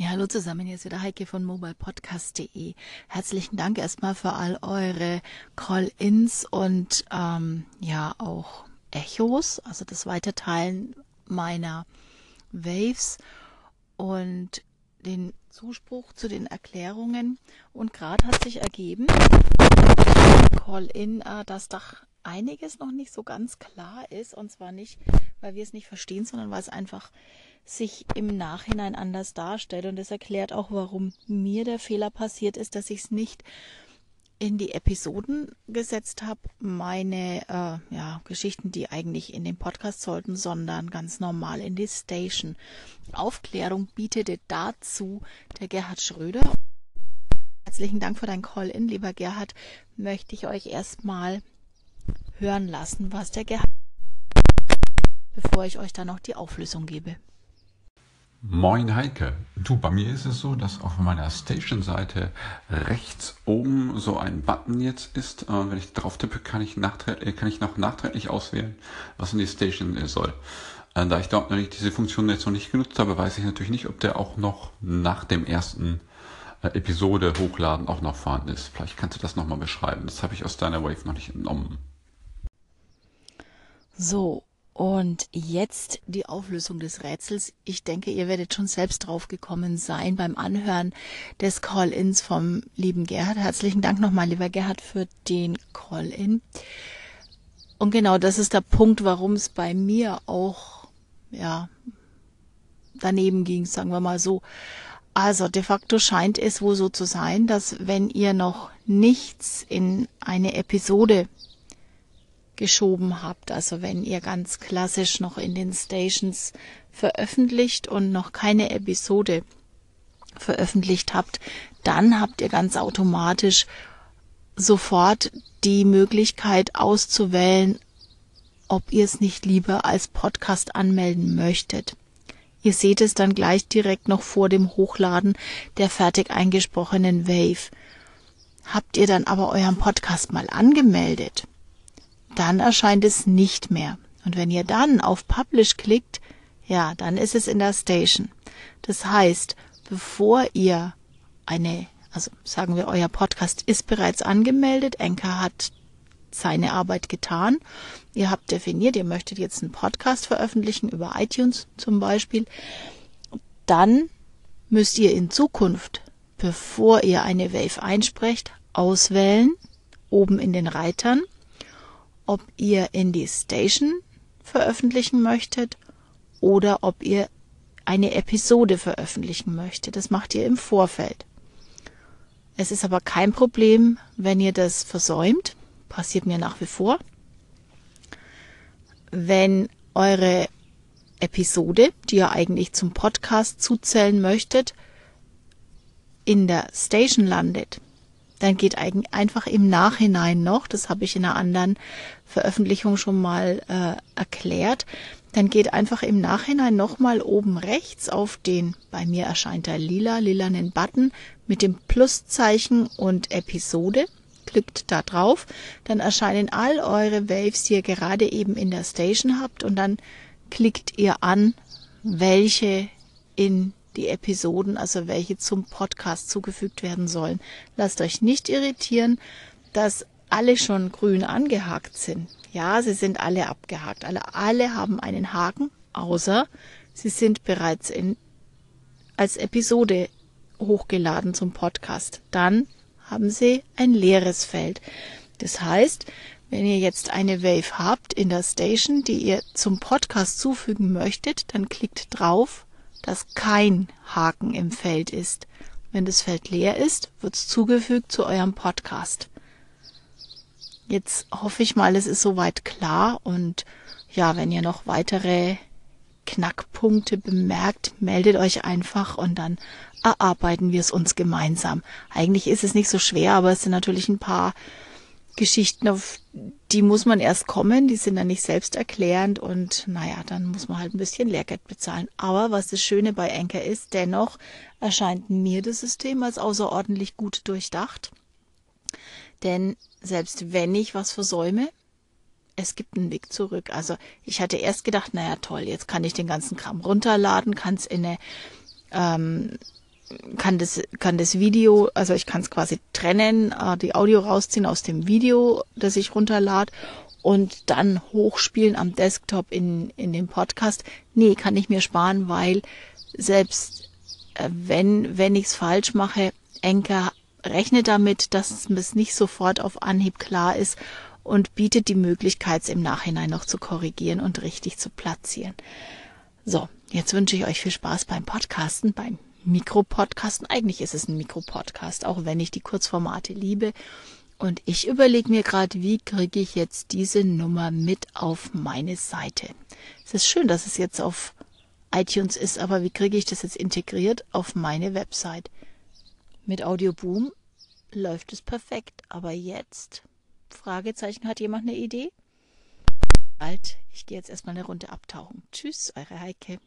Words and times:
Ja, 0.00 0.10
hallo 0.10 0.28
zusammen, 0.28 0.64
hier 0.64 0.76
ist 0.76 0.84
wieder 0.84 1.02
Heike 1.02 1.26
von 1.26 1.42
mobilepodcast.de. 1.42 2.74
Herzlichen 3.08 3.56
Dank 3.56 3.78
erstmal 3.78 4.14
für 4.14 4.32
all 4.32 4.56
eure 4.62 5.20
Call-ins 5.56 6.44
und 6.44 7.04
ähm, 7.10 7.66
ja 7.80 8.14
auch 8.18 8.64
Echos, 8.92 9.58
also 9.58 9.84
das 9.84 10.06
Weiterteilen 10.06 10.94
meiner 11.26 11.84
Waves 12.52 13.18
und 13.96 14.62
den 15.04 15.32
Zuspruch 15.50 16.12
zu 16.12 16.28
den 16.28 16.46
Erklärungen. 16.46 17.36
Und 17.72 17.92
gerade 17.92 18.24
hat 18.24 18.44
sich 18.44 18.62
ergeben, 18.62 19.08
Call-in, 20.64 21.22
äh, 21.22 21.44
dass 21.44 21.68
doch 21.68 21.94
einiges 22.22 22.78
noch 22.78 22.92
nicht 22.92 23.12
so 23.12 23.24
ganz 23.24 23.58
klar 23.58 24.08
ist. 24.12 24.32
Und 24.32 24.52
zwar 24.52 24.70
nicht, 24.70 25.00
weil 25.40 25.56
wir 25.56 25.64
es 25.64 25.72
nicht 25.72 25.88
verstehen, 25.88 26.24
sondern 26.24 26.52
weil 26.52 26.60
es 26.60 26.68
einfach 26.68 27.10
sich 27.68 28.06
im 28.14 28.36
Nachhinein 28.36 28.94
anders 28.94 29.34
darstellt. 29.34 29.86
Und 29.86 29.96
das 29.96 30.10
erklärt 30.10 30.52
auch, 30.52 30.70
warum 30.70 31.12
mir 31.26 31.64
der 31.64 31.78
Fehler 31.78 32.10
passiert 32.10 32.56
ist, 32.56 32.74
dass 32.74 32.90
ich 32.90 33.04
es 33.04 33.10
nicht 33.10 33.44
in 34.38 34.56
die 34.56 34.72
Episoden 34.72 35.50
gesetzt 35.66 36.22
habe, 36.22 36.40
meine 36.60 37.42
äh, 37.48 37.94
ja, 37.94 38.20
Geschichten, 38.24 38.70
die 38.70 38.88
eigentlich 38.88 39.34
in 39.34 39.44
den 39.44 39.56
Podcast 39.56 40.00
sollten, 40.00 40.36
sondern 40.36 40.90
ganz 40.90 41.18
normal 41.18 41.60
in 41.60 41.74
die 41.74 41.88
Station. 41.88 42.56
Aufklärung 43.12 43.88
bietete 43.94 44.38
dazu 44.46 45.22
der 45.60 45.66
Gerhard 45.66 46.00
Schröder. 46.00 46.52
Herzlichen 47.64 48.00
Dank 48.00 48.18
für 48.18 48.26
dein 48.26 48.42
Call-in, 48.42 48.88
lieber 48.88 49.12
Gerhard. 49.12 49.54
Möchte 49.96 50.34
ich 50.34 50.46
euch 50.46 50.66
erstmal 50.66 51.42
hören 52.38 52.68
lassen, 52.68 53.12
was 53.12 53.32
der 53.32 53.44
Gerhard, 53.44 53.68
bevor 55.34 55.64
ich 55.64 55.78
euch 55.78 55.92
dann 55.92 56.06
noch 56.06 56.20
die 56.20 56.36
Auflösung 56.36 56.86
gebe. 56.86 57.16
Moin 58.40 58.94
Heike. 58.94 59.32
Du, 59.56 59.76
bei 59.76 59.90
mir 59.90 60.14
ist 60.14 60.24
es 60.24 60.38
so, 60.38 60.54
dass 60.54 60.80
auf 60.80 60.98
meiner 60.98 61.28
Station-Seite 61.28 62.30
rechts 62.70 63.36
oben 63.46 63.98
so 63.98 64.16
ein 64.16 64.42
Button 64.42 64.80
jetzt 64.80 65.16
ist. 65.16 65.48
Äh, 65.48 65.70
wenn 65.70 65.76
ich 65.76 65.92
drauf 65.92 66.18
tippe, 66.18 66.38
kann 66.38 66.60
ich, 66.60 66.76
äh, 66.76 67.32
kann 67.32 67.48
ich 67.48 67.60
noch 67.60 67.76
nachträglich 67.76 68.30
auswählen, 68.30 68.76
was 69.16 69.32
in 69.32 69.40
die 69.40 69.46
Station 69.48 69.96
äh, 69.96 70.06
soll. 70.06 70.32
Da 70.94 71.20
ich 71.20 71.28
dort 71.28 71.50
nicht 71.52 71.78
diese 71.78 71.92
Funktion 71.92 72.28
jetzt 72.28 72.46
noch 72.46 72.52
nicht 72.52 72.72
genutzt 72.72 72.98
habe, 72.98 73.16
weiß 73.16 73.38
ich 73.38 73.44
natürlich 73.44 73.70
nicht, 73.70 73.86
ob 73.88 74.00
der 74.00 74.18
auch 74.18 74.36
noch 74.36 74.72
nach 74.80 75.24
dem 75.24 75.44
ersten 75.44 76.00
Episode 76.62 77.34
hochladen 77.38 77.86
auch 77.86 78.00
noch 78.00 78.16
vorhanden 78.16 78.48
ist. 78.48 78.68
Vielleicht 78.74 78.96
kannst 78.96 79.16
du 79.16 79.22
das 79.22 79.36
nochmal 79.36 79.58
beschreiben. 79.58 80.06
Das 80.06 80.24
habe 80.24 80.34
ich 80.34 80.44
aus 80.44 80.56
deiner 80.56 80.82
Wave 80.82 81.06
noch 81.06 81.12
nicht 81.12 81.32
entnommen. 81.32 81.78
So, 83.96 84.42
und 84.78 85.28
jetzt 85.32 85.98
die 86.06 86.26
Auflösung 86.26 86.78
des 86.78 87.02
Rätsels. 87.02 87.52
Ich 87.64 87.82
denke, 87.82 88.12
ihr 88.12 88.28
werdet 88.28 88.54
schon 88.54 88.68
selbst 88.68 89.00
drauf 89.00 89.26
gekommen 89.26 89.76
sein 89.76 90.14
beim 90.14 90.38
Anhören 90.38 90.94
des 91.40 91.62
Call-ins 91.62 92.20
vom 92.20 92.62
lieben 92.76 93.04
Gerhard. 93.04 93.38
Herzlichen 93.38 93.80
Dank 93.80 93.98
nochmal, 93.98 94.28
lieber 94.28 94.48
Gerhard, 94.48 94.80
für 94.80 95.08
den 95.28 95.58
Call-in. 95.72 96.42
Und 97.78 97.90
genau 97.90 98.18
das 98.18 98.38
ist 98.38 98.52
der 98.52 98.60
Punkt, 98.60 99.02
warum 99.02 99.32
es 99.32 99.48
bei 99.48 99.74
mir 99.74 100.20
auch, 100.26 100.86
ja, 101.32 101.68
daneben 103.00 103.42
ging, 103.42 103.66
sagen 103.66 103.90
wir 103.90 103.98
mal 103.98 104.20
so. 104.20 104.42
Also 105.12 105.48
de 105.48 105.64
facto 105.64 105.98
scheint 105.98 106.38
es 106.38 106.62
wohl 106.62 106.76
so 106.76 106.88
zu 106.88 107.04
sein, 107.04 107.48
dass 107.48 107.74
wenn 107.80 108.10
ihr 108.10 108.32
noch 108.32 108.70
nichts 108.86 109.66
in 109.68 110.06
eine 110.20 110.54
Episode 110.54 111.26
geschoben 112.58 113.22
habt. 113.22 113.50
Also 113.50 113.80
wenn 113.80 114.04
ihr 114.04 114.20
ganz 114.20 114.60
klassisch 114.60 115.20
noch 115.20 115.38
in 115.38 115.54
den 115.54 115.72
Stations 115.72 116.52
veröffentlicht 116.92 117.88
und 117.88 118.12
noch 118.12 118.32
keine 118.32 118.70
Episode 118.70 119.42
veröffentlicht 120.36 121.14
habt, 121.14 121.40
dann 121.84 122.20
habt 122.20 122.42
ihr 122.42 122.50
ganz 122.50 122.76
automatisch 122.76 123.66
sofort 124.56 125.32
die 125.64 125.84
Möglichkeit 125.84 126.74
auszuwählen, 126.74 127.78
ob 128.68 128.82
ihr 128.90 129.04
es 129.04 129.20
nicht 129.20 129.46
lieber 129.46 129.86
als 129.86 130.08
Podcast 130.08 130.76
anmelden 130.76 131.34
möchtet. 131.34 131.96
Ihr 132.62 132.72
seht 132.72 133.00
es 133.00 133.14
dann 133.14 133.34
gleich 133.34 133.68
direkt 133.68 134.08
noch 134.08 134.22
vor 134.22 134.48
dem 134.48 134.76
Hochladen 134.76 135.34
der 135.76 135.88
fertig 135.88 136.30
eingesprochenen 136.30 137.28
Wave. 137.28 137.70
Habt 138.66 138.96
ihr 138.96 139.06
dann 139.06 139.24
aber 139.24 139.50
euren 139.50 139.78
Podcast 139.78 140.32
mal 140.32 140.46
angemeldet, 140.50 141.44
dann 142.34 142.60
erscheint 142.60 143.04
es 143.04 143.26
nicht 143.26 143.70
mehr. 143.70 143.98
Und 144.24 144.36
wenn 144.36 144.50
ihr 144.50 144.64
dann 144.64 145.00
auf 145.00 145.26
Publish 145.26 145.76
klickt, 145.76 146.20
ja, 146.66 146.94
dann 146.96 147.16
ist 147.16 147.34
es 147.34 147.48
in 147.48 147.58
der 147.58 147.72
Station. 147.72 148.30
Das 148.82 149.06
heißt, 149.06 149.56
bevor 149.88 150.46
ihr 150.52 150.94
eine, 151.46 151.86
also 152.12 152.30
sagen 152.44 152.76
wir, 152.76 152.88
euer 152.88 153.08
Podcast 153.08 153.62
ist 153.62 153.86
bereits 153.86 154.22
angemeldet, 154.22 155.00
Anchor 155.00 155.40
hat 155.40 155.72
seine 156.30 156.72
Arbeit 156.72 157.08
getan. 157.08 157.58
Ihr 158.14 158.30
habt 158.30 158.50
definiert, 158.50 158.96
ihr 158.96 159.04
möchtet 159.04 159.38
jetzt 159.38 159.62
einen 159.62 159.72
Podcast 159.72 160.26
veröffentlichen 160.26 160.88
über 160.88 161.14
iTunes 161.18 161.66
zum 161.76 162.00
Beispiel. 162.00 162.44
Dann 163.66 164.10
müsst 164.68 164.98
ihr 164.98 165.12
in 165.12 165.30
Zukunft, 165.30 166.02
bevor 166.36 167.04
ihr 167.04 167.22
eine 167.22 167.52
Wave 167.52 167.82
einsprecht, 167.82 168.52
auswählen, 168.72 169.54
oben 170.10 170.38
in 170.38 170.52
den 170.52 170.66
Reitern, 170.66 171.22
ob 172.28 172.42
ihr 172.58 172.90
in 172.92 173.10
die 173.10 173.26
Station 173.26 174.00
veröffentlichen 174.44 175.22
möchtet 175.22 175.78
oder 176.40 176.78
ob 176.82 177.02
ihr 177.02 177.28
eine 177.86 178.14
Episode 178.14 178.76
veröffentlichen 178.76 179.54
möchtet. 179.54 179.96
Das 179.96 180.10
macht 180.10 180.34
ihr 180.34 180.44
im 180.44 180.58
Vorfeld. 180.58 181.24
Es 182.58 182.70
ist 182.70 182.84
aber 182.84 183.00
kein 183.00 183.32
Problem, 183.32 183.98
wenn 184.18 184.40
ihr 184.40 184.52
das 184.52 184.82
versäumt. 184.82 185.56
Passiert 185.88 186.26
mir 186.26 186.36
nach 186.36 186.60
wie 186.60 186.66
vor. 186.66 186.98
Wenn 189.10 189.70
eure 189.94 190.48
Episode, 191.20 191.92
die 192.10 192.16
ihr 192.16 192.30
eigentlich 192.30 192.74
zum 192.74 192.92
Podcast 192.92 193.62
zuzählen 193.62 194.20
möchtet, 194.20 194.74
in 196.26 196.46
der 196.46 196.68
Station 196.74 197.26
landet, 197.26 197.80
dann 198.38 198.56
geht 198.56 198.76
einfach 198.78 199.46
im 199.46 199.68
Nachhinein 199.68 200.42
noch, 200.42 200.66
das 200.66 200.88
habe 200.88 201.04
ich 201.04 201.16
in 201.16 201.24
einer 201.24 201.36
anderen 201.36 201.76
Veröffentlichung 202.24 202.96
schon 202.96 203.20
mal 203.20 203.62
äh, 203.68 204.00
erklärt, 204.18 204.86
dann 205.32 205.50
geht 205.50 205.72
einfach 205.72 206.02
im 206.02 206.20
Nachhinein 206.20 206.76
nochmal 206.76 207.20
oben 207.20 207.58
rechts 207.58 208.08
auf 208.08 208.38
den, 208.38 208.74
bei 208.90 209.06
mir 209.06 209.24
erscheint 209.24 209.66
der 209.66 209.78
lila, 209.78 210.18
lilanen 210.18 210.70
Button 210.70 211.12
mit 211.46 211.62
dem 211.62 211.74
Pluszeichen 211.86 212.88
und 212.96 213.30
Episode. 213.30 214.06
Klickt 214.46 214.90
da 214.90 215.02
drauf, 215.02 215.46
dann 215.84 216.00
erscheinen 216.00 216.48
all 216.48 216.78
eure 216.78 217.28
Waves, 217.28 217.64
die 217.64 217.74
ihr 217.74 217.82
gerade 217.82 218.32
eben 218.32 218.56
in 218.56 218.70
der 218.70 218.84
Station 218.84 219.40
habt 219.40 219.62
und 219.62 219.76
dann 219.76 219.98
klickt 220.50 220.98
ihr 220.98 221.22
an, 221.22 221.52
welche 222.02 222.88
in 223.36 223.74
die 223.96 224.08
Episoden, 224.08 224.76
also 224.76 225.08
welche 225.08 225.36
zum 225.36 225.64
Podcast 225.64 226.30
zugefügt 226.30 226.82
werden 226.82 227.08
sollen. 227.08 227.40
Lasst 227.76 228.00
euch 228.00 228.22
nicht 228.22 228.48
irritieren, 228.48 229.18
dass 229.72 230.06
alle 230.30 230.56
schon 230.56 230.92
grün 230.92 231.24
angehakt 231.24 231.96
sind. 231.96 232.28
Ja, 232.52 232.82
sie 232.82 232.94
sind 232.94 233.20
alle 233.20 233.48
abgehakt. 233.48 234.04
Alle, 234.04 234.34
alle 234.34 234.74
haben 234.74 235.00
einen 235.00 235.32
Haken, 235.32 235.70
außer 235.92 236.46
sie 236.94 237.08
sind 237.08 237.44
bereits 237.44 237.90
in, 237.90 238.16
als 239.16 239.36
Episode 239.36 240.08
hochgeladen 240.58 241.34
zum 241.34 241.52
Podcast. 241.52 242.20
Dann 242.30 242.66
haben 243.06 243.30
sie 243.30 243.62
ein 243.76 243.94
leeres 243.94 244.44
Feld. 244.44 244.80
Das 245.38 245.60
heißt, 245.60 246.06
wenn 246.50 246.64
ihr 246.64 246.78
jetzt 246.78 247.10
eine 247.10 247.42
Wave 247.42 247.78
habt 247.78 248.14
in 248.14 248.30
der 248.30 248.42
Station, 248.42 249.02
die 249.02 249.18
ihr 249.18 249.42
zum 249.54 249.80
Podcast 249.80 250.38
zufügen 250.38 250.92
möchtet, 250.92 251.54
dann 251.54 251.68
klickt 251.68 252.08
drauf 252.10 252.66
dass 253.02 253.34
kein 253.34 253.88
Haken 254.06 254.54
im 254.54 254.70
Feld 254.70 255.10
ist. 255.10 255.46
Wenn 255.92 256.04
das 256.04 256.22
Feld 256.22 256.50
leer 256.50 256.76
ist, 256.76 257.10
wird 257.20 257.34
es 257.34 257.48
zugefügt 257.48 258.12
zu 258.12 258.26
eurem 258.26 258.52
Podcast. 258.52 259.28
Jetzt 260.86 261.26
hoffe 261.32 261.62
ich 261.62 261.76
mal, 261.76 261.96
es 261.96 262.06
ist 262.06 262.22
soweit 262.22 262.64
klar 262.64 263.20
und 263.22 263.64
ja, 264.10 264.36
wenn 264.36 264.50
ihr 264.50 264.62
noch 264.62 264.86
weitere 264.86 265.56
Knackpunkte 266.26 267.16
bemerkt, 267.16 267.92
meldet 268.00 268.36
euch 268.36 268.64
einfach 268.64 269.16
und 269.16 269.36
dann 269.36 269.58
erarbeiten 270.02 270.72
wir 270.72 270.80
es 270.80 270.90
uns 270.90 271.14
gemeinsam. 271.14 271.82
Eigentlich 272.10 272.46
ist 272.48 272.64
es 272.64 272.74
nicht 272.74 272.88
so 272.88 272.98
schwer, 272.98 273.34
aber 273.34 273.52
es 273.52 273.62
sind 273.62 273.72
natürlich 273.72 274.08
ein 274.08 274.18
paar 274.18 274.54
Geschichten, 275.38 275.86
auf 275.86 276.18
die 276.72 276.82
muss 276.82 277.06
man 277.06 277.20
erst 277.20 277.46
kommen, 277.46 277.86
die 277.86 277.96
sind 277.96 278.16
dann 278.16 278.26
nicht 278.26 278.42
selbsterklärend 278.42 279.38
und 279.38 279.84
naja, 279.86 280.22
dann 280.26 280.46
muss 280.46 280.68
man 280.68 280.78
halt 280.78 280.92
ein 280.92 280.98
bisschen 280.98 281.28
Lehrgeld 281.28 281.64
bezahlen. 281.68 282.08
Aber 282.16 282.50
was 282.50 282.66
das 282.66 282.82
Schöne 282.82 283.12
bei 283.12 283.32
Anker 283.32 283.62
ist, 283.62 283.94
dennoch 283.94 284.36
erscheint 284.80 285.30
mir 285.30 285.62
das 285.62 285.80
System 285.80 286.24
als 286.24 286.38
außerordentlich 286.38 287.16
gut 287.16 287.42
durchdacht. 287.44 288.10
Denn 289.44 289.76
selbst 290.02 290.52
wenn 290.52 290.74
ich 290.74 290.96
was 290.96 291.12
versäume, 291.12 291.68
es 292.56 292.74
gibt 292.74 292.98
einen 292.98 293.12
Weg 293.12 293.32
zurück. 293.32 293.70
Also 293.70 293.96
ich 294.24 294.40
hatte 294.40 294.56
erst 294.56 294.82
gedacht, 294.82 295.14
naja 295.14 295.36
toll, 295.36 295.60
jetzt 295.60 295.86
kann 295.86 296.02
ich 296.02 296.14
den 296.14 296.26
ganzen 296.26 296.56
Kram 296.56 296.80
runterladen, 296.80 297.54
kann 297.54 297.74
es 297.74 297.86
in 297.86 298.04
eine 298.04 298.18
ähm, 298.90 299.56
kann 300.36 300.58
das, 300.58 300.80
kann 300.98 301.18
das 301.18 301.38
Video, 301.38 301.90
also 301.94 302.14
ich 302.14 302.26
kann 302.26 302.40
es 302.40 302.50
quasi 302.50 302.80
trennen, 302.92 303.52
äh, 303.52 303.76
die 303.76 303.94
Audio 303.94 304.20
rausziehen 304.20 304.66
aus 304.66 304.82
dem 304.82 305.06
Video, 305.06 305.64
das 305.76 305.96
ich 305.96 306.14
runterlade 306.14 306.72
und 307.22 307.70
dann 307.70 308.00
hochspielen 308.12 308.76
am 308.76 308.94
Desktop 308.94 309.46
in, 309.50 309.90
in 309.96 310.12
den 310.12 310.28
Podcast. 310.28 310.84
Nee, 311.14 311.34
kann 311.34 311.56
ich 311.56 311.68
mir 311.68 311.80
sparen, 311.80 312.28
weil 312.28 312.62
selbst 313.16 313.90
äh, 314.34 314.48
wenn, 314.50 315.18
wenn 315.18 315.34
ich 315.34 315.46
es 315.46 315.54
falsch 315.54 315.94
mache, 315.94 316.32
Enker 316.62 317.12
rechnet 317.44 317.88
damit, 317.88 318.34
dass 318.34 318.50
es 318.50 318.94
nicht 318.94 319.14
sofort 319.14 319.60
auf 319.60 319.82
Anhieb 319.82 320.18
klar 320.18 320.56
ist 320.56 320.76
und 321.22 321.54
bietet 321.54 321.88
die 321.88 321.94
Möglichkeit, 321.94 322.62
es 322.62 322.68
im 322.68 322.82
Nachhinein 322.82 323.30
noch 323.30 323.44
zu 323.44 323.58
korrigieren 323.58 324.20
und 324.20 324.42
richtig 324.42 324.78
zu 324.78 324.90
platzieren. 324.90 325.54
So, 326.44 326.68
jetzt 326.90 327.12
wünsche 327.12 327.36
ich 327.36 327.46
euch 327.46 327.60
viel 327.60 327.72
Spaß 327.72 328.06
beim 328.06 328.24
Podcasten, 328.24 328.92
beim 328.92 329.18
Mikropodcasten. 329.48 330.46
Eigentlich 330.46 330.80
ist 330.80 330.94
es 330.94 331.08
ein 331.08 331.16
Mikropodcast, 331.16 332.04
auch 332.04 332.24
wenn 332.24 332.38
ich 332.38 332.50
die 332.50 332.60
Kurzformate 332.60 333.32
liebe. 333.32 333.72
Und 334.38 334.62
ich 334.66 334.86
überlege 334.86 335.30
mir 335.30 335.42
gerade, 335.42 335.82
wie 335.82 335.98
kriege 335.98 336.38
ich 336.38 336.54
jetzt 336.54 336.92
diese 336.92 337.24
Nummer 337.24 337.70
mit 337.70 338.06
auf 338.14 338.54
meine 338.54 338.96
Seite. 338.96 339.48
Es 340.04 340.14
ist 340.14 340.26
schön, 340.26 340.46
dass 340.46 340.66
es 340.66 340.76
jetzt 340.76 341.00
auf 341.00 341.34
iTunes 341.92 342.36
ist, 342.36 342.58
aber 342.58 342.82
wie 342.82 342.90
kriege 342.90 343.16
ich 343.16 343.24
das 343.24 343.42
jetzt 343.42 343.56
integriert 343.56 344.24
auf 344.30 344.54
meine 344.54 344.94
Website? 344.94 345.50
Mit 346.46 346.62
Audioboom 346.62 347.32
läuft 347.92 348.32
es 348.32 348.42
perfekt, 348.42 349.02
aber 349.08 349.32
jetzt? 349.32 350.02
Fragezeichen, 350.50 351.26
hat 351.26 351.40
jemand 351.40 351.68
eine 351.68 351.76
Idee? 351.76 352.10
Bald, 353.38 353.78
ich 353.92 354.06
gehe 354.06 354.18
jetzt 354.18 354.30
erstmal 354.30 354.54
eine 354.54 354.66
Runde 354.66 354.90
abtauchen. 354.90 355.42
Tschüss, 355.52 355.92
eure 355.96 356.20
Heike. 356.20 356.58